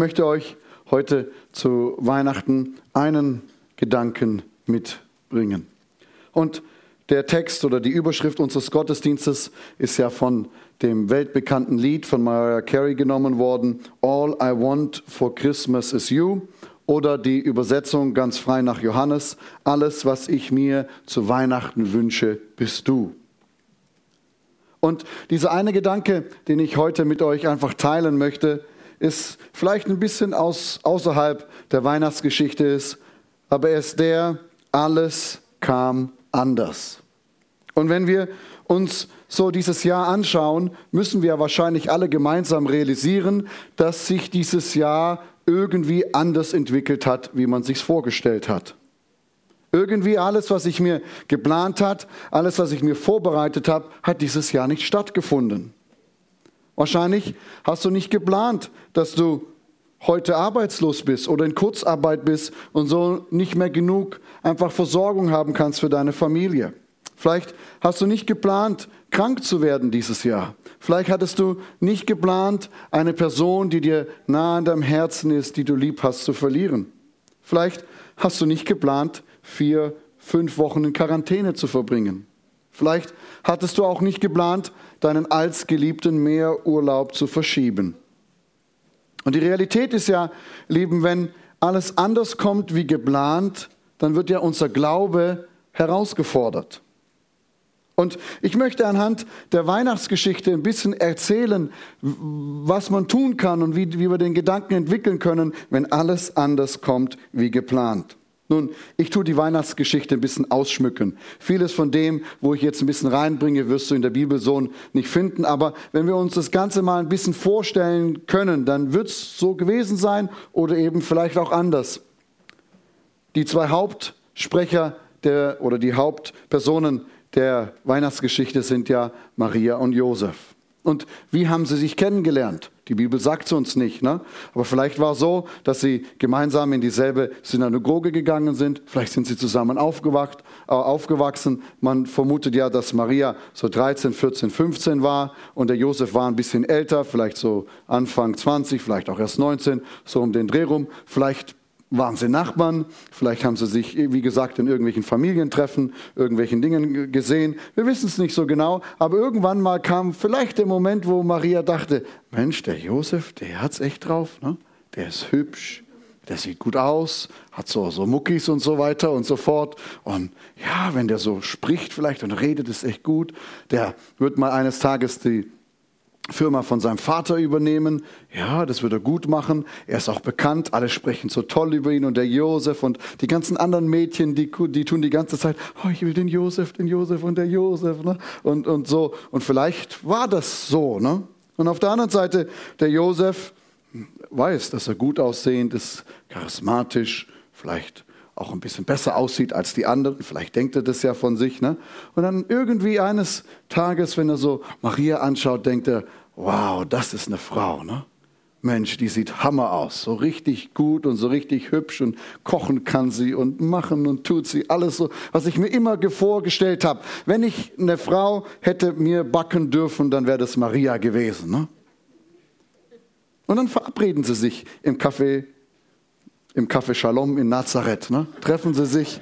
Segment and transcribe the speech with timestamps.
[0.00, 0.56] möchte euch
[0.92, 3.42] heute zu Weihnachten einen
[3.74, 5.66] Gedanken mitbringen.
[6.30, 6.62] Und
[7.08, 10.46] der Text oder die Überschrift unseres Gottesdienstes ist ja von
[10.82, 16.42] dem weltbekannten Lied von Mariah Carey genommen worden, All I Want for Christmas is You.
[16.86, 22.86] Oder die Übersetzung ganz frei nach Johannes, alles, was ich mir zu Weihnachten wünsche, bist
[22.86, 23.16] du.
[24.78, 28.64] Und dieser eine Gedanke, den ich heute mit euch einfach teilen möchte,
[28.98, 32.98] ist vielleicht ein bisschen aus, außerhalb der Weihnachtsgeschichte ist,
[33.48, 34.38] aber er ist der,
[34.72, 36.98] alles kam anders.
[37.74, 38.28] Und wenn wir
[38.64, 45.22] uns so dieses Jahr anschauen, müssen wir wahrscheinlich alle gemeinsam realisieren, dass sich dieses Jahr
[45.46, 48.74] irgendwie anders entwickelt hat, wie man sich vorgestellt hat.
[49.70, 54.52] Irgendwie alles, was ich mir geplant hat, alles, was ich mir vorbereitet habe, hat dieses
[54.52, 55.74] Jahr nicht stattgefunden.
[56.78, 59.48] Wahrscheinlich hast du nicht geplant, dass du
[60.02, 65.54] heute arbeitslos bist oder in Kurzarbeit bist und so nicht mehr genug einfach Versorgung haben
[65.54, 66.72] kannst für deine Familie.
[67.16, 70.54] Vielleicht hast du nicht geplant, krank zu werden dieses Jahr.
[70.78, 75.64] Vielleicht hattest du nicht geplant, eine Person, die dir nahe an deinem Herzen ist, die
[75.64, 76.92] du lieb hast, zu verlieren.
[77.42, 77.84] Vielleicht
[78.16, 82.28] hast du nicht geplant, vier, fünf Wochen in Quarantäne zu verbringen.
[82.70, 84.70] Vielleicht hattest du auch nicht geplant,
[85.00, 87.94] deinen als geliebten Meerurlaub zu verschieben.
[89.24, 90.30] Und die Realität ist ja,
[90.68, 96.82] Lieben, wenn alles anders kommt wie geplant, dann wird ja unser Glaube herausgefordert.
[97.94, 103.98] Und ich möchte anhand der Weihnachtsgeschichte ein bisschen erzählen, was man tun kann und wie,
[103.98, 108.16] wie wir den Gedanken entwickeln können, wenn alles anders kommt wie geplant.
[108.50, 111.18] Nun, ich tue die Weihnachtsgeschichte ein bisschen ausschmücken.
[111.38, 114.68] Vieles von dem, wo ich jetzt ein bisschen reinbringe, wirst du in der Bibel so
[114.94, 115.44] nicht finden.
[115.44, 119.54] Aber wenn wir uns das Ganze mal ein bisschen vorstellen können, dann wird es so
[119.54, 122.00] gewesen sein oder eben vielleicht auch anders.
[123.34, 127.02] Die zwei Hauptsprecher der, oder die Hauptpersonen
[127.34, 130.54] der Weihnachtsgeschichte sind ja Maria und Josef.
[130.82, 132.70] Und wie haben sie sich kennengelernt?
[132.88, 134.22] Die Bibel sagt es uns nicht, ne?
[134.54, 138.80] aber vielleicht war es so, dass sie gemeinsam in dieselbe Synagoge gegangen sind.
[138.86, 141.62] Vielleicht sind sie zusammen aufgewacht, äh, aufgewachsen.
[141.82, 146.36] Man vermutet ja, dass Maria so 13, 14, 15 war und der Josef war ein
[146.36, 150.86] bisschen älter, vielleicht so Anfang 20, vielleicht auch erst 19, so um den Dreh rum.
[151.04, 151.57] Vielleicht
[151.90, 157.56] waren sie Nachbarn, vielleicht haben sie sich, wie gesagt, in irgendwelchen Familientreffen, irgendwelchen Dingen gesehen.
[157.74, 161.62] Wir wissen es nicht so genau, aber irgendwann mal kam vielleicht der Moment, wo Maria
[161.62, 164.56] dachte, Mensch, der Josef, der hat's echt drauf, ne?
[164.96, 165.84] der ist hübsch,
[166.28, 169.76] der sieht gut aus, hat so, so Muckis und so weiter und so fort.
[170.04, 173.32] Und ja, wenn der so spricht vielleicht und redet, ist echt gut.
[173.70, 175.50] Der wird mal eines Tages die
[176.30, 178.04] Firma von seinem Vater übernehmen.
[178.34, 179.64] Ja, das wird er gut machen.
[179.86, 180.74] Er ist auch bekannt.
[180.74, 184.50] Alle sprechen so toll über ihn und der Josef und die ganzen anderen Mädchen, die,
[184.68, 188.02] die tun die ganze Zeit, oh, ich will den Josef, den Josef und der Josef.
[188.02, 188.18] Ne?
[188.42, 189.14] Und, und so.
[189.30, 190.98] Und vielleicht war das so.
[190.98, 191.22] Ne?
[191.56, 193.54] Und auf der anderen Seite, der Josef
[194.30, 198.04] weiß, dass er gut aussehend ist, charismatisch, vielleicht
[198.38, 200.22] auch ein bisschen besser aussieht als die anderen.
[200.22, 201.60] Vielleicht denkt er das ja von sich.
[201.60, 201.76] Ne?
[202.14, 206.04] Und dann irgendwie eines Tages, wenn er so Maria anschaut, denkt er,
[206.38, 207.82] wow, das ist eine Frau.
[207.82, 208.04] Ne?
[208.62, 213.10] Mensch, die sieht Hammer aus, so richtig gut und so richtig hübsch und kochen kann
[213.10, 217.00] sie und machen und tut sie alles so, was ich mir immer vorgestellt habe.
[217.26, 221.50] Wenn ich eine Frau hätte mir backen dürfen, dann wäre das Maria gewesen.
[221.50, 221.68] Ne?
[223.46, 225.44] Und dann verabreden sie sich im Café
[226.54, 228.10] im Café Shalom in Nazareth.
[228.10, 228.26] Ne?
[228.40, 229.20] Treffen sie sich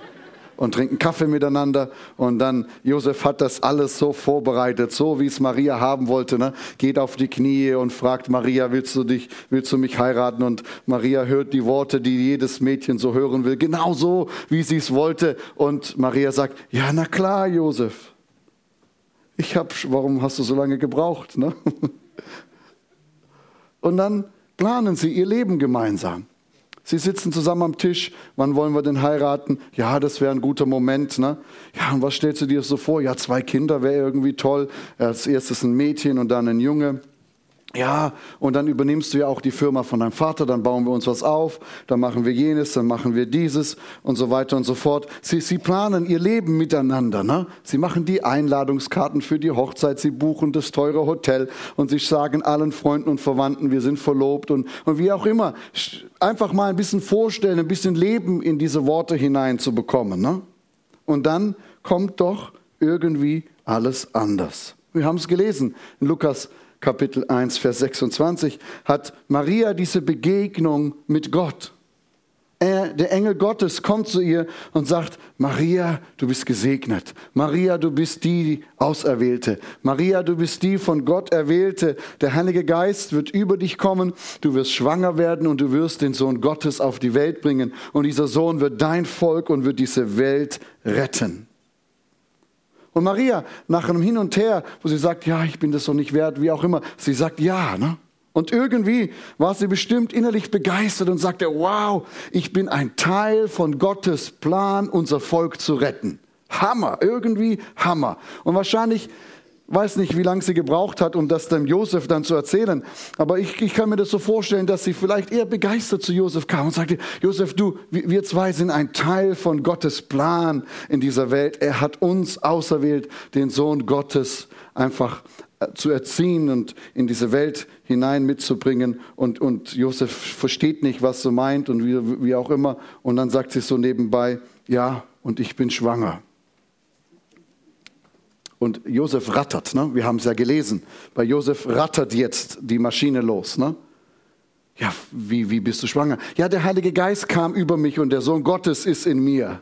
[0.56, 1.90] und trinken Kaffee miteinander.
[2.16, 6.38] Und dann, Josef hat das alles so vorbereitet, so wie es Maria haben wollte.
[6.38, 6.52] Ne?
[6.78, 10.42] Geht auf die Knie und fragt Maria, willst du dich, willst du mich heiraten?
[10.42, 14.76] Und Maria hört die Worte, die jedes Mädchen so hören will, genau so, wie sie
[14.76, 15.36] es wollte.
[15.54, 18.12] Und Maria sagt, ja, na klar, Josef.
[19.36, 21.36] Ich hab, warum hast du so lange gebraucht?
[21.36, 21.54] Ne?
[23.80, 24.24] Und dann
[24.56, 26.26] planen sie ihr Leben gemeinsam.
[26.88, 28.12] Sie sitzen zusammen am Tisch.
[28.36, 29.58] Wann wollen wir denn heiraten?
[29.72, 31.18] Ja, das wäre ein guter Moment.
[31.18, 31.36] Ne?
[31.74, 33.02] Ja, und was stellst du dir so vor?
[33.02, 34.68] Ja, zwei Kinder wäre irgendwie toll.
[34.96, 37.00] Als erstes ein Mädchen und dann ein Junge.
[37.74, 40.92] Ja, und dann übernimmst du ja auch die Firma von deinem Vater, dann bauen wir
[40.92, 44.64] uns was auf, dann machen wir jenes, dann machen wir dieses und so weiter und
[44.64, 45.06] so fort.
[45.20, 47.24] Sie, sie planen ihr Leben miteinander.
[47.24, 47.46] Ne?
[47.64, 52.42] Sie machen die Einladungskarten für die Hochzeit, sie buchen das teure Hotel und sie sagen
[52.42, 55.52] allen Freunden und Verwandten, wir sind verlobt und, und wie auch immer.
[56.20, 60.20] Einfach mal ein bisschen vorstellen, ein bisschen Leben in diese Worte hineinzubekommen.
[60.20, 60.40] Ne?
[61.04, 64.76] Und dann kommt doch irgendwie alles anders.
[64.92, 66.48] Wir haben es gelesen in Lukas
[66.80, 71.72] Kapitel 1, Vers 26, hat Maria diese Begegnung mit Gott.
[72.58, 77.12] Er, der Engel Gottes kommt zu ihr und sagt, Maria, du bist gesegnet.
[77.34, 79.58] Maria, du bist die Auserwählte.
[79.82, 81.96] Maria, du bist die von Gott Erwählte.
[82.22, 84.14] Der Heilige Geist wird über dich kommen.
[84.40, 87.74] Du wirst schwanger werden und du wirst den Sohn Gottes auf die Welt bringen.
[87.92, 91.48] Und dieser Sohn wird dein Volk und wird diese Welt retten.
[92.96, 95.92] Und Maria, nach einem Hin und Her, wo sie sagt, ja, ich bin das doch
[95.92, 97.98] nicht wert, wie auch immer, sie sagt ja, ne?
[98.32, 103.78] Und irgendwie war sie bestimmt innerlich begeistert und sagte, wow, ich bin ein Teil von
[103.78, 106.20] Gottes Plan, unser Volk zu retten.
[106.48, 108.16] Hammer, irgendwie Hammer.
[108.44, 109.10] Und wahrscheinlich,
[109.68, 112.84] weiß nicht, wie lange sie gebraucht hat, um das dem Josef dann zu erzählen,
[113.18, 116.46] aber ich, ich kann mir das so vorstellen, dass sie vielleicht eher begeistert zu Josef
[116.46, 121.30] kam und sagte, Josef, du, wir zwei sind ein Teil von Gottes Plan in dieser
[121.30, 121.60] Welt.
[121.60, 125.22] Er hat uns auserwählt, den Sohn Gottes einfach
[125.74, 129.00] zu erziehen und in diese Welt hinein mitzubringen.
[129.16, 132.76] Und, und Josef versteht nicht, was sie meint und wie, wie auch immer.
[133.02, 136.22] Und dann sagt sie so nebenbei, ja, und ich bin schwanger.
[138.58, 139.90] Und Josef rattert, ne?
[139.94, 140.82] wir haben es ja gelesen.
[141.14, 143.58] Bei Josef rattert jetzt die Maschine los.
[143.58, 143.74] Ne?
[144.76, 146.18] Ja, wie, wie bist du schwanger?
[146.36, 149.60] Ja, der Heilige Geist kam über mich und der Sohn Gottes ist in mir.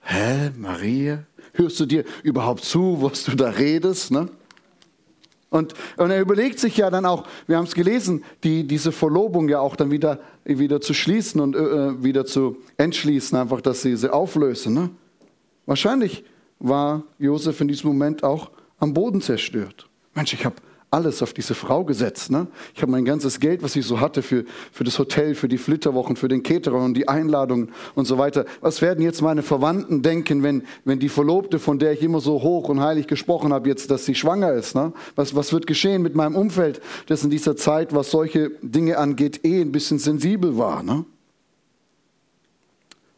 [0.00, 1.24] Hä, Maria?
[1.52, 4.10] Hörst du dir überhaupt zu, was du da redest?
[4.10, 4.28] Ne?
[5.50, 9.48] Und, und er überlegt sich ja dann auch, wir haben es gelesen, die, diese Verlobung
[9.48, 13.96] ja auch dann wieder, wieder zu schließen und äh, wieder zu entschließen, einfach, dass sie
[13.96, 14.74] sie auflösen.
[14.74, 14.90] Ne?
[15.66, 16.24] Wahrscheinlich
[16.64, 19.88] war Josef in diesem Moment auch am Boden zerstört.
[20.14, 20.56] Mensch, ich habe
[20.90, 22.30] alles auf diese Frau gesetzt.
[22.30, 22.46] Ne?
[22.74, 25.58] Ich habe mein ganzes Geld, was ich so hatte für, für das Hotel, für die
[25.58, 28.44] Flitterwochen, für den Caterer und die Einladungen und so weiter.
[28.60, 32.42] Was werden jetzt meine Verwandten denken, wenn, wenn die Verlobte, von der ich immer so
[32.42, 34.76] hoch und heilig gesprochen habe, jetzt, dass sie schwanger ist?
[34.76, 34.92] Ne?
[35.16, 39.44] Was, was wird geschehen mit meinem Umfeld, das in dieser Zeit, was solche Dinge angeht,
[39.44, 40.84] eh ein bisschen sensibel war?
[40.84, 41.04] Ne?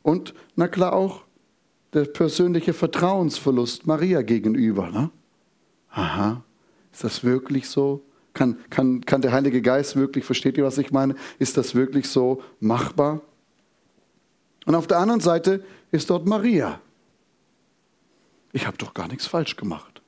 [0.03, 1.26] Und, na klar, auch
[1.93, 4.91] der persönliche Vertrauensverlust Maria gegenüber.
[4.91, 5.11] Ne?
[5.91, 6.43] Aha,
[6.93, 8.03] ist das wirklich so?
[8.35, 11.15] Kann, kann, kann der Heilige Geist wirklich, versteht ihr, was ich meine?
[11.39, 13.23] Ist das wirklich so machbar?
[14.67, 16.81] Und auf der anderen Seite ist dort Maria.
[18.53, 20.03] Ich habe doch gar nichts falsch gemacht.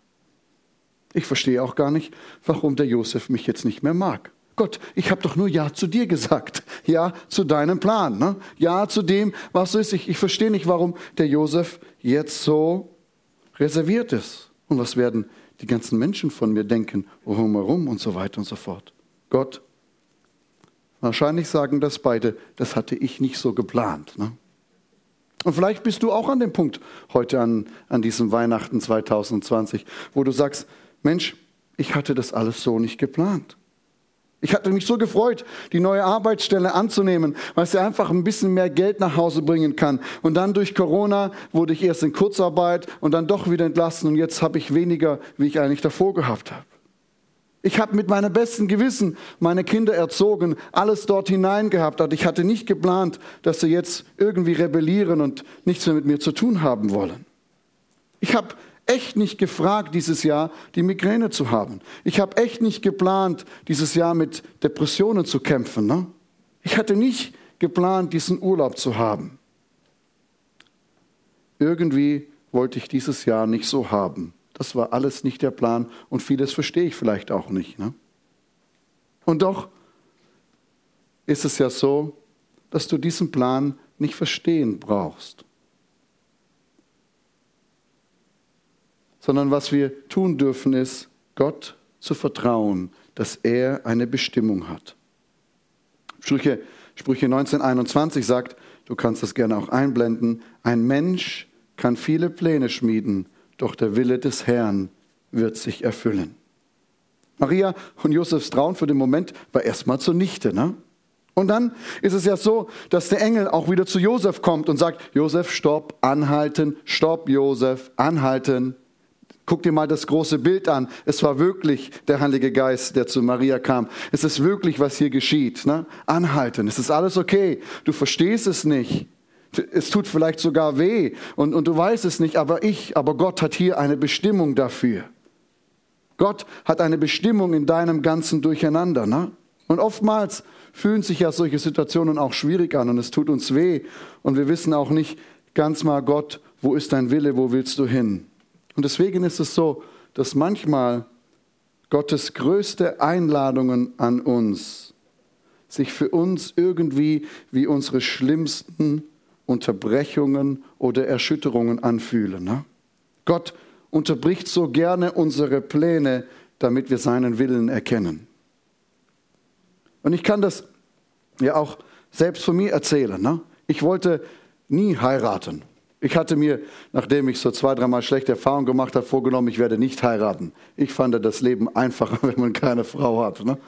[1.15, 2.15] Ich verstehe auch gar nicht,
[2.45, 4.31] warum der Josef mich jetzt nicht mehr mag.
[4.59, 6.65] Gott, ich habe doch nur Ja zu dir gesagt.
[6.85, 8.19] Ja zu deinem Plan.
[8.19, 8.37] Ne?
[8.59, 9.93] Ja zu dem, was ist.
[9.93, 12.97] Ich, ich verstehe nicht, warum der Josef jetzt so
[13.57, 14.51] reserviert ist.
[14.67, 18.57] Und was werden die ganzen Menschen von mir denken, herum und so weiter und so
[18.57, 18.93] fort.
[19.31, 19.63] Gott,
[21.01, 24.19] wahrscheinlich sagen das beide, das hatte ich nicht so geplant.
[24.19, 24.33] Ne?
[25.45, 26.81] Und vielleicht bist du auch an dem Punkt
[27.13, 30.67] heute an, an diesem Weihnachten 2020, wo du sagst,
[31.03, 31.37] Mensch,
[31.77, 33.57] ich hatte das alles so nicht geplant.
[34.41, 38.71] Ich hatte mich so gefreut, die neue Arbeitsstelle anzunehmen, weil sie einfach ein bisschen mehr
[38.71, 39.99] Geld nach Hause bringen kann.
[40.23, 44.17] Und dann durch Corona wurde ich erst in Kurzarbeit und dann doch wieder entlassen und
[44.17, 46.63] jetzt habe ich weniger, wie ich eigentlich davor gehabt habe.
[47.63, 52.01] Ich habe mit meinem besten Gewissen meine Kinder erzogen, alles dort hinein gehabt.
[52.13, 56.31] Ich hatte nicht geplant, dass sie jetzt irgendwie rebellieren und nichts mehr mit mir zu
[56.31, 57.27] tun haben wollen.
[58.21, 58.55] Ich habe
[58.89, 61.81] echt nicht gefragt, dieses Jahr die Migräne zu haben.
[62.05, 65.87] Ich habe echt nicht geplant, dieses Jahr mit Depressionen zu kämpfen.
[65.87, 66.07] Ne?
[66.63, 69.39] Ich hatte nicht geplant, diesen Urlaub zu haben.
[71.59, 74.33] Irgendwie wollte ich dieses Jahr nicht so haben.
[74.55, 77.79] Das war alles nicht der Plan und vieles verstehe ich vielleicht auch nicht.
[77.79, 77.95] Ne?
[79.25, 79.69] Und doch
[81.27, 82.17] ist es ja so,
[82.71, 85.45] dass du diesen Plan nicht verstehen brauchst.
[89.21, 94.97] Sondern was wir tun dürfen, ist, Gott zu vertrauen, dass er eine Bestimmung hat.
[96.21, 96.61] Sprüche,
[96.95, 103.27] Sprüche 1921 sagt, du kannst das gerne auch einblenden, ein Mensch kann viele Pläne schmieden,
[103.57, 104.91] doch der Wille des Herrn
[105.31, 106.35] wird sich erfüllen.
[107.39, 110.53] Maria und Josefs Trauen für den Moment war erstmal zunichte.
[110.53, 110.75] Ne?
[111.35, 111.73] Und dann
[112.03, 115.53] ist es ja so, dass der Engel auch wieder zu Josef kommt und sagt, Josef,
[115.53, 118.75] stopp, anhalten, stopp, Josef, anhalten.
[119.49, 120.89] Guck dir mal das große Bild an.
[121.07, 123.89] Es war wirklich der Heilige Geist, der zu Maria kam.
[124.13, 125.65] Es ist wirklich, was hier geschieht.
[125.65, 125.87] Ne?
[126.05, 126.69] Anhalten.
[126.69, 127.61] Es ist alles okay.
[127.85, 129.07] Du verstehst es nicht.
[129.73, 133.41] Es tut vielleicht sogar weh und, und du weißt es nicht, aber ich, aber Gott
[133.41, 135.05] hat hier eine Bestimmung dafür.
[136.19, 139.07] Gott hat eine Bestimmung in deinem ganzen Durcheinander.
[139.07, 139.31] Ne?
[139.67, 143.81] Und oftmals fühlen sich ja solche Situationen auch schwierig an und es tut uns weh
[144.21, 145.19] und wir wissen auch nicht
[145.55, 148.28] ganz mal, Gott, wo ist dein Wille, wo willst du hin?
[148.79, 149.83] Und deswegen ist es so,
[150.15, 151.05] dass manchmal
[151.91, 154.95] Gottes größte Einladungen an uns,
[155.67, 159.03] sich für uns irgendwie wie unsere schlimmsten
[159.47, 162.45] Unterbrechungen oder Erschütterungen anfühlen.
[162.45, 162.65] Ne?
[163.25, 163.53] Gott
[163.91, 166.25] unterbricht so gerne unsere Pläne,
[166.61, 168.29] damit wir seinen Willen erkennen.
[170.05, 170.63] Und ich kann das
[171.41, 171.79] ja auch
[172.13, 173.21] selbst von mir erzählen.
[173.21, 173.41] Ne?
[173.67, 174.25] Ich wollte
[174.69, 175.65] nie heiraten.
[176.01, 176.61] Ich hatte mir,
[176.93, 180.53] nachdem ich so zwei, dreimal schlechte Erfahrungen gemacht habe, vorgenommen, ich werde nicht heiraten.
[180.77, 183.45] Ich fand das Leben einfacher, wenn man keine Frau hat.
[183.45, 183.59] Ne?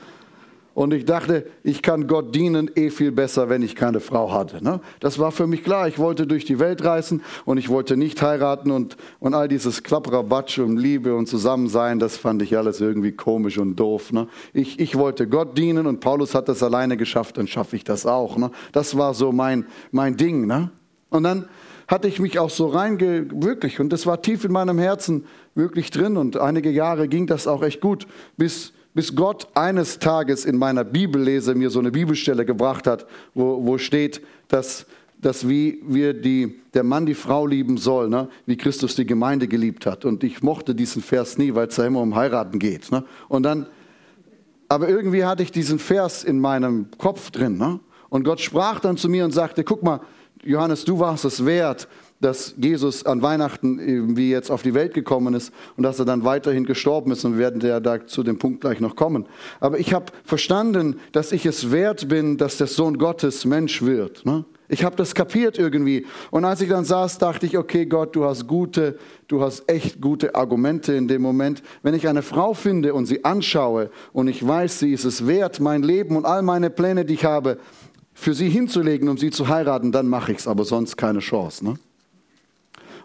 [0.73, 4.63] Und ich dachte, ich kann Gott dienen eh viel besser, wenn ich keine Frau hatte.
[4.63, 4.81] Ne?
[5.01, 5.89] Das war für mich klar.
[5.89, 9.83] Ich wollte durch die Welt reisen und ich wollte nicht heiraten und, und all dieses
[9.83, 14.13] Klapprabatsch und Liebe und Zusammensein, das fand ich alles irgendwie komisch und doof.
[14.13, 14.29] Ne?
[14.53, 18.07] Ich, ich wollte Gott dienen und Paulus hat das alleine geschafft, dann schaffe ich das
[18.07, 18.37] auch.
[18.37, 18.53] Ne?
[18.71, 20.47] Das war so mein, mein Ding.
[20.47, 20.71] Ne?
[21.11, 21.49] Und dann
[21.91, 25.25] hatte ich mich auch so reinge, wirklich, und das war tief in meinem Herzen
[25.57, 28.07] wirklich drin und einige Jahre ging das auch echt gut,
[28.37, 33.67] bis, bis Gott eines Tages in meiner Bibellese mir so eine Bibelstelle gebracht hat, wo,
[33.67, 34.87] wo steht, dass,
[35.21, 38.29] dass wie wir die, der Mann die Frau lieben soll, ne?
[38.47, 40.05] wie Christus die Gemeinde geliebt hat.
[40.05, 42.93] Und ich mochte diesen Vers nie, weil es da immer um Heiraten geht.
[42.93, 43.05] Ne?
[43.29, 43.67] Und dann,
[44.69, 47.59] aber irgendwie hatte ich diesen Vers in meinem Kopf drin.
[47.59, 47.81] Ne?
[48.11, 50.01] Und Gott sprach dann zu mir und sagte, guck mal,
[50.43, 51.87] Johannes, du warst es wert,
[52.21, 56.25] dass Jesus an Weihnachten wie jetzt auf die Welt gekommen ist und dass er dann
[56.25, 59.27] weiterhin gestorben ist und wir werden ja da zu dem Punkt gleich noch kommen.
[59.59, 64.25] Aber ich habe verstanden, dass ich es wert bin, dass der Sohn Gottes Mensch wird.
[64.27, 64.45] Ne?
[64.69, 66.07] Ich habe das kapiert irgendwie.
[66.31, 70.01] Und als ich dann saß, dachte ich, okay Gott, du hast gute, du hast echt
[70.01, 71.63] gute Argumente in dem Moment.
[71.83, 75.59] Wenn ich eine Frau finde und sie anschaue und ich weiß, sie ist es wert,
[75.59, 77.59] mein Leben und all meine Pläne, die ich habe,
[78.13, 81.65] für sie hinzulegen, um sie zu heiraten, dann mache ich es, aber sonst keine Chance.
[81.65, 81.75] Ne?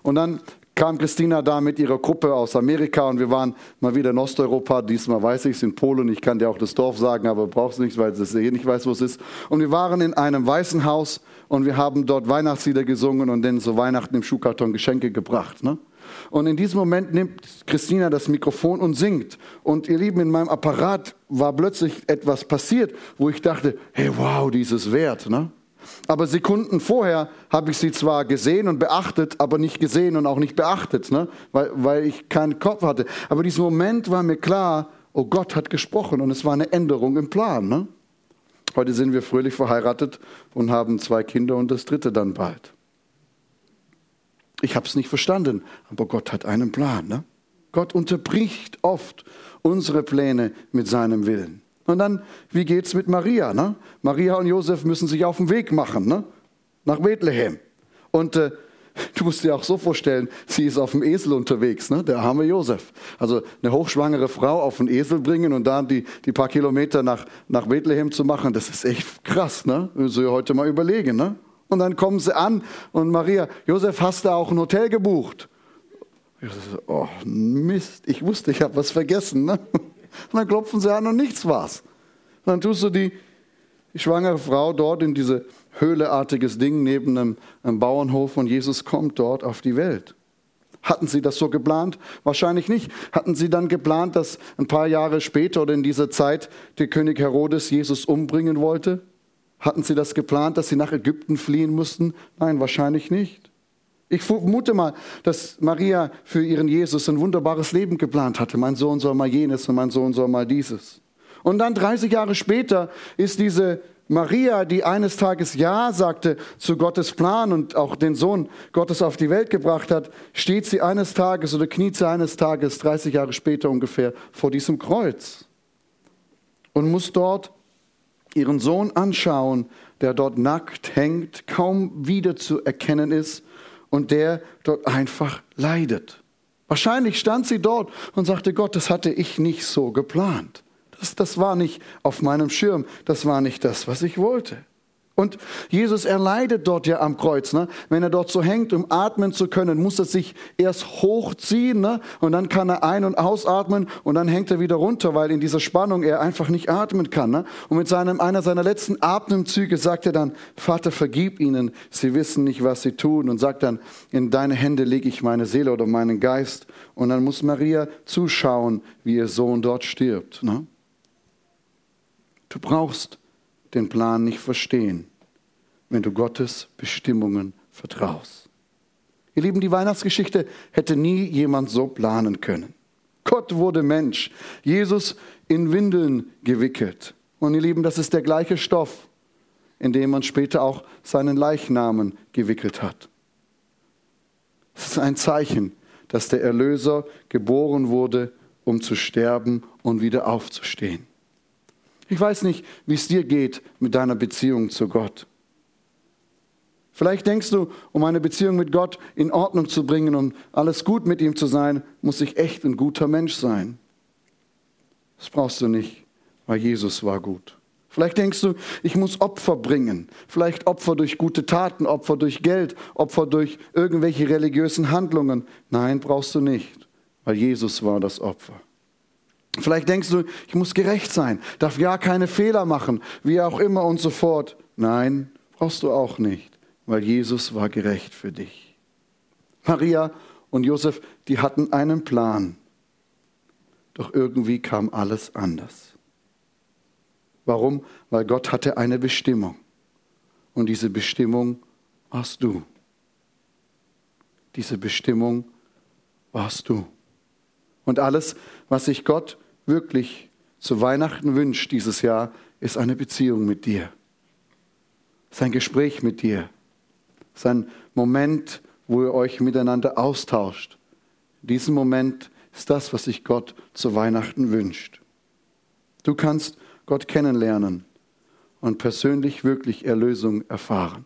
[0.03, 0.39] Und dann
[0.75, 4.81] kam Christina da mit ihrer Gruppe aus Amerika und wir waren mal wieder in Osteuropa.
[4.81, 6.09] Diesmal weiß ich es in Polen.
[6.09, 8.85] Ich kann dir auch das Dorf sagen, aber brauchst nicht, weil ich eh nicht weiß,
[8.85, 9.21] wo es ist.
[9.49, 13.61] Und wir waren in einem weißen Haus und wir haben dort Weihnachtslieder gesungen und dann
[13.61, 15.63] so Weihnachten im Schuhkarton Geschenke gebracht.
[15.63, 15.77] Ne?
[16.29, 19.37] Und in diesem Moment nimmt Christina das Mikrofon und singt.
[19.63, 24.49] Und ihr Lieben, in meinem Apparat war plötzlich etwas passiert, wo ich dachte, hey, wow,
[24.51, 25.29] dieses Wert.
[25.29, 25.51] Ne?
[26.07, 30.37] Aber Sekunden vorher habe ich sie zwar gesehen und beachtet, aber nicht gesehen und auch
[30.37, 31.27] nicht beachtet, ne?
[31.51, 33.05] weil, weil ich keinen Kopf hatte.
[33.29, 37.17] Aber diesen Moment war mir klar, oh Gott hat gesprochen und es war eine Änderung
[37.17, 37.67] im Plan.
[37.67, 37.87] Ne?
[38.75, 40.19] Heute sind wir fröhlich verheiratet
[40.53, 42.74] und haben zwei Kinder und das dritte dann bald.
[44.61, 47.07] Ich habe es nicht verstanden, aber Gott hat einen Plan.
[47.07, 47.23] Ne?
[47.71, 49.25] Gott unterbricht oft
[49.61, 51.61] unsere Pläne mit seinem Willen.
[51.85, 53.53] Und dann, wie geht's mit Maria?
[53.53, 53.75] Ne?
[54.01, 56.23] Maria und Josef müssen sich auf den Weg machen ne?
[56.83, 57.59] nach Bethlehem.
[58.11, 58.51] Und äh,
[59.15, 62.03] du musst dir auch so vorstellen, sie ist auf dem Esel unterwegs, ne?
[62.03, 62.93] der arme Josef.
[63.19, 67.25] Also eine hochschwangere Frau auf den Esel bringen und dann die, die paar Kilometer nach,
[67.47, 69.65] nach Bethlehem zu machen, das ist echt krass.
[69.65, 69.89] Ne?
[69.93, 71.17] Müssen wir heute mal überlegen.
[71.17, 71.35] Ne?
[71.75, 72.63] Und dann kommen sie an
[72.93, 75.49] und Maria, Josef, hast du auch ein Hotel gebucht?
[76.39, 79.43] So, oh Mist, ich wusste, ich habe was vergessen.
[79.43, 79.59] Ne?
[79.73, 81.81] Und dann klopfen sie an und nichts war's.
[82.45, 83.11] Und dann tust du die,
[83.93, 89.19] die schwangere Frau dort in diese höhleartiges Ding neben einem, einem Bauernhof und Jesus kommt
[89.19, 90.15] dort auf die Welt.
[90.81, 91.99] Hatten Sie das so geplant?
[92.23, 92.89] Wahrscheinlich nicht.
[93.11, 97.19] Hatten Sie dann geplant, dass ein paar Jahre später oder in dieser Zeit der König
[97.19, 99.03] Herodes Jesus umbringen wollte?
[99.65, 102.13] Hatten sie das geplant, dass sie nach Ägypten fliehen mussten?
[102.37, 103.49] Nein, wahrscheinlich nicht.
[104.09, 104.93] Ich vermute mal,
[105.23, 108.59] dass Maria für ihren Jesus ein wunderbares Leben geplant hatte.
[108.59, 111.01] Mein Sohn soll mal jenes und mein Sohn soll mal dieses.
[111.41, 117.13] Und dann 30 Jahre später ist diese Maria, die eines Tages Ja sagte zu Gottes
[117.13, 121.55] Plan und auch den Sohn Gottes auf die Welt gebracht hat, steht sie eines Tages
[121.55, 125.45] oder kniet sie eines Tages, 30 Jahre später ungefähr, vor diesem Kreuz
[126.73, 127.51] und muss dort
[128.35, 129.67] ihren Sohn anschauen,
[130.01, 133.43] der dort nackt hängt, kaum wieder zu erkennen ist
[133.89, 136.21] und der dort einfach leidet.
[136.67, 140.63] Wahrscheinlich stand sie dort und sagte, Gott, das hatte ich nicht so geplant.
[140.99, 144.57] Das, das war nicht auf meinem Schirm, das war nicht das, was ich wollte.
[145.15, 145.37] Und
[145.69, 147.53] Jesus erleidet dort ja am Kreuz.
[147.53, 147.69] Ne?
[147.87, 152.01] Wenn er dort so hängt, um atmen zu können, muss er sich erst hochziehen ne?
[152.19, 155.39] und dann kann er ein- und ausatmen und dann hängt er wieder runter, weil in
[155.39, 157.29] dieser Spannung er einfach nicht atmen kann.
[157.31, 157.45] Ne?
[157.69, 162.43] Und mit seinem, einer seiner letzten Atemzüge sagt er dann, Vater, vergib ihnen, sie wissen
[162.43, 163.29] nicht, was sie tun.
[163.29, 163.79] Und sagt dann,
[164.11, 166.67] in deine Hände lege ich meine Seele oder meinen Geist.
[166.93, 170.43] Und dann muss Maria zuschauen, wie ihr Sohn dort stirbt.
[170.43, 170.67] Ne?
[172.49, 173.17] Du brauchst
[173.75, 175.07] den Plan nicht verstehen,
[175.89, 178.49] wenn du Gottes Bestimmungen vertraust.
[179.35, 182.73] Ihr Lieben, die Weihnachtsgeschichte hätte nie jemand so planen können.
[183.25, 184.31] Gott wurde Mensch.
[184.63, 185.15] Jesus
[185.47, 187.13] in Windeln gewickelt.
[187.39, 189.09] Und ihr Lieben, das ist der gleiche Stoff,
[189.77, 193.09] in dem man später auch seinen Leichnamen gewickelt hat.
[194.73, 195.73] Es ist ein Zeichen,
[196.07, 198.31] dass der Erlöser geboren wurde,
[198.63, 201.07] um zu sterben und wieder aufzustehen.
[202.07, 205.27] Ich weiß nicht, wie es dir geht mit deiner Beziehung zu Gott.
[206.91, 211.05] Vielleicht denkst du, um eine Beziehung mit Gott in Ordnung zu bringen und alles gut
[211.05, 213.79] mit ihm zu sein, muss ich echt ein guter Mensch sein.
[215.17, 216.05] Das brauchst du nicht,
[216.45, 217.57] weil Jesus war gut.
[217.89, 220.09] Vielleicht denkst du, ich muss Opfer bringen.
[220.27, 225.47] Vielleicht Opfer durch gute Taten, Opfer durch Geld, Opfer durch irgendwelche religiösen Handlungen.
[225.69, 226.89] Nein, brauchst du nicht,
[227.23, 228.61] weil Jesus war das Opfer.
[229.61, 233.83] Vielleicht denkst du, ich muss gerecht sein, darf ja keine Fehler machen, wie auch immer
[233.85, 234.57] und so fort.
[234.75, 238.75] Nein, brauchst du auch nicht, weil Jesus war gerecht für dich.
[239.65, 240.11] Maria
[240.49, 242.57] und Josef, die hatten einen Plan.
[243.93, 245.93] Doch irgendwie kam alles anders.
[247.45, 247.85] Warum?
[248.09, 249.57] Weil Gott hatte eine Bestimmung.
[250.53, 251.59] Und diese Bestimmung
[252.09, 252.63] warst du.
[254.55, 255.45] Diese Bestimmung
[256.31, 256.87] warst du.
[257.85, 258.35] Und alles,
[258.67, 260.29] was sich Gott wirklich
[260.59, 263.89] zu Weihnachten wünscht dieses Jahr, ist eine Beziehung mit dir.
[265.29, 266.49] Sein Gespräch mit dir.
[267.33, 270.77] Sein Moment, wo ihr euch miteinander austauscht.
[271.41, 275.01] Diesen Moment ist das, was sich Gott zu Weihnachten wünscht.
[276.03, 277.85] Du kannst Gott kennenlernen
[278.61, 281.05] und persönlich wirklich Erlösung erfahren.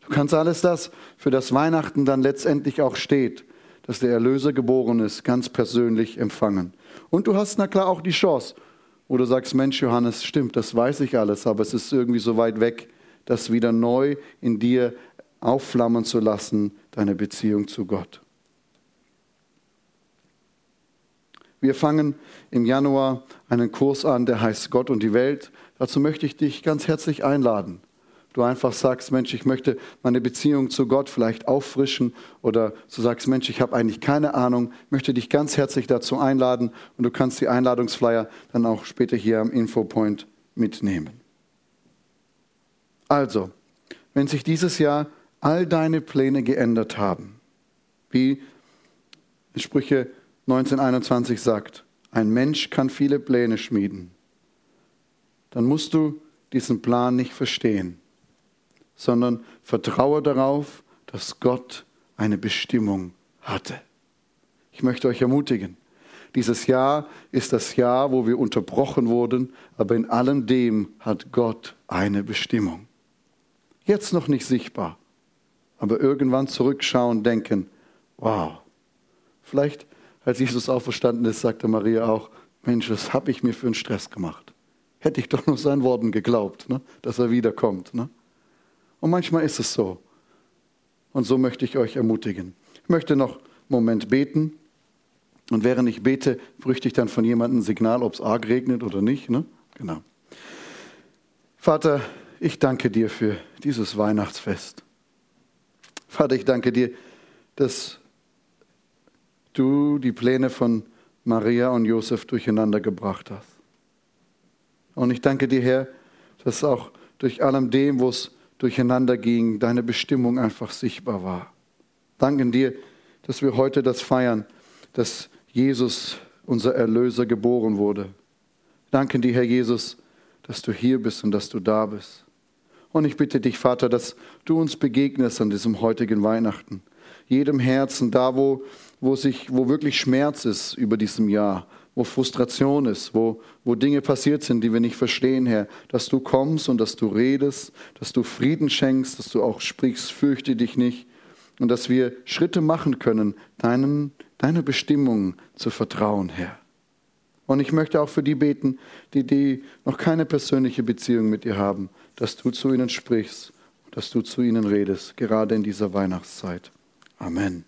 [0.00, 3.44] Du kannst alles das, für das Weihnachten dann letztendlich auch steht,
[3.82, 6.74] dass der Erlöser geboren ist, ganz persönlich empfangen.
[7.10, 8.54] Und du hast na klar auch die Chance,
[9.08, 12.36] wo du sagst, Mensch Johannes, stimmt, das weiß ich alles, aber es ist irgendwie so
[12.36, 12.88] weit weg,
[13.24, 14.94] das wieder neu in dir
[15.40, 18.20] aufflammen zu lassen, deine Beziehung zu Gott.
[21.60, 22.14] Wir fangen
[22.50, 25.50] im Januar einen Kurs an, der heißt Gott und die Welt.
[25.78, 27.80] Dazu möchte ich dich ganz herzlich einladen.
[28.32, 33.26] Du einfach sagst, Mensch, ich möchte meine Beziehung zu Gott vielleicht auffrischen oder du sagst,
[33.26, 37.40] Mensch, ich habe eigentlich keine Ahnung, möchte dich ganz herzlich dazu einladen und du kannst
[37.40, 41.10] die Einladungsflyer dann auch später hier am Infopoint mitnehmen.
[43.08, 43.50] Also,
[44.14, 45.06] wenn sich dieses Jahr
[45.40, 47.40] all deine Pläne geändert haben,
[48.10, 48.42] wie
[49.56, 50.08] Sprüche
[50.46, 54.12] 1921 sagt, ein Mensch kann viele Pläne schmieden,
[55.50, 56.20] dann musst du
[56.52, 57.99] diesen Plan nicht verstehen,
[59.00, 61.86] sondern vertraue darauf, dass Gott
[62.18, 63.80] eine Bestimmung hatte.
[64.72, 65.78] Ich möchte euch ermutigen,
[66.34, 71.76] dieses Jahr ist das Jahr, wo wir unterbrochen wurden, aber in allem dem hat Gott
[71.88, 72.88] eine Bestimmung.
[73.86, 74.98] Jetzt noch nicht sichtbar,
[75.78, 77.70] aber irgendwann zurückschauen, denken,
[78.18, 78.58] wow,
[79.42, 79.86] vielleicht
[80.26, 82.28] als Jesus auferstanden ist, sagte Maria auch,
[82.64, 84.52] Mensch, was habe ich mir für einen Stress gemacht?
[84.98, 86.82] Hätte ich doch nur seinen Worten geglaubt, ne?
[87.00, 87.94] dass er wiederkommt.
[87.94, 88.10] Ne?
[89.00, 90.00] Und manchmal ist es so.
[91.12, 92.54] Und so möchte ich euch ermutigen.
[92.82, 94.54] Ich möchte noch einen Moment beten.
[95.50, 98.82] Und während ich bete, bräuchte ich dann von jemandem ein Signal, ob es arg regnet
[98.82, 99.30] oder nicht.
[99.30, 99.44] Ne?
[99.74, 100.02] Genau.
[101.56, 102.00] Vater,
[102.38, 104.84] ich danke dir für dieses Weihnachtsfest.
[106.06, 106.90] Vater, ich danke dir,
[107.56, 107.98] dass
[109.52, 110.84] du die Pläne von
[111.24, 113.48] Maria und Josef durcheinander gebracht hast.
[114.94, 115.88] Und ich danke dir, Herr,
[116.44, 121.52] dass auch durch allem dem, wo es durcheinander ging, deine Bestimmung einfach sichtbar war.
[122.18, 122.74] Danken dir,
[123.22, 124.46] dass wir heute das feiern,
[124.92, 128.10] dass Jesus, unser Erlöser, geboren wurde.
[128.92, 129.96] Danken dir, Herr Jesus,
[130.44, 132.24] dass du hier bist und dass du da bist.
[132.92, 136.82] Und ich bitte dich, Vater, dass du uns begegnest an diesem heutigen Weihnachten.
[137.26, 138.62] Jedem Herzen, da wo
[139.00, 144.00] wo, sich, wo wirklich Schmerz ist über diesem Jahr, wo Frustration ist, wo, wo Dinge
[144.00, 148.12] passiert sind, die wir nicht verstehen, Herr, dass du kommst und dass du redest, dass
[148.12, 151.06] du Frieden schenkst, dass du auch sprichst, fürchte dich nicht
[151.58, 156.58] und dass wir Schritte machen können, deinen, deine Bestimmungen zu vertrauen, Herr.
[157.46, 158.78] Und ich möchte auch für die beten,
[159.12, 163.52] die, die noch keine persönliche Beziehung mit dir haben, dass du zu ihnen sprichst,
[163.90, 166.70] dass du zu ihnen redest, gerade in dieser Weihnachtszeit.
[167.18, 167.64] Amen.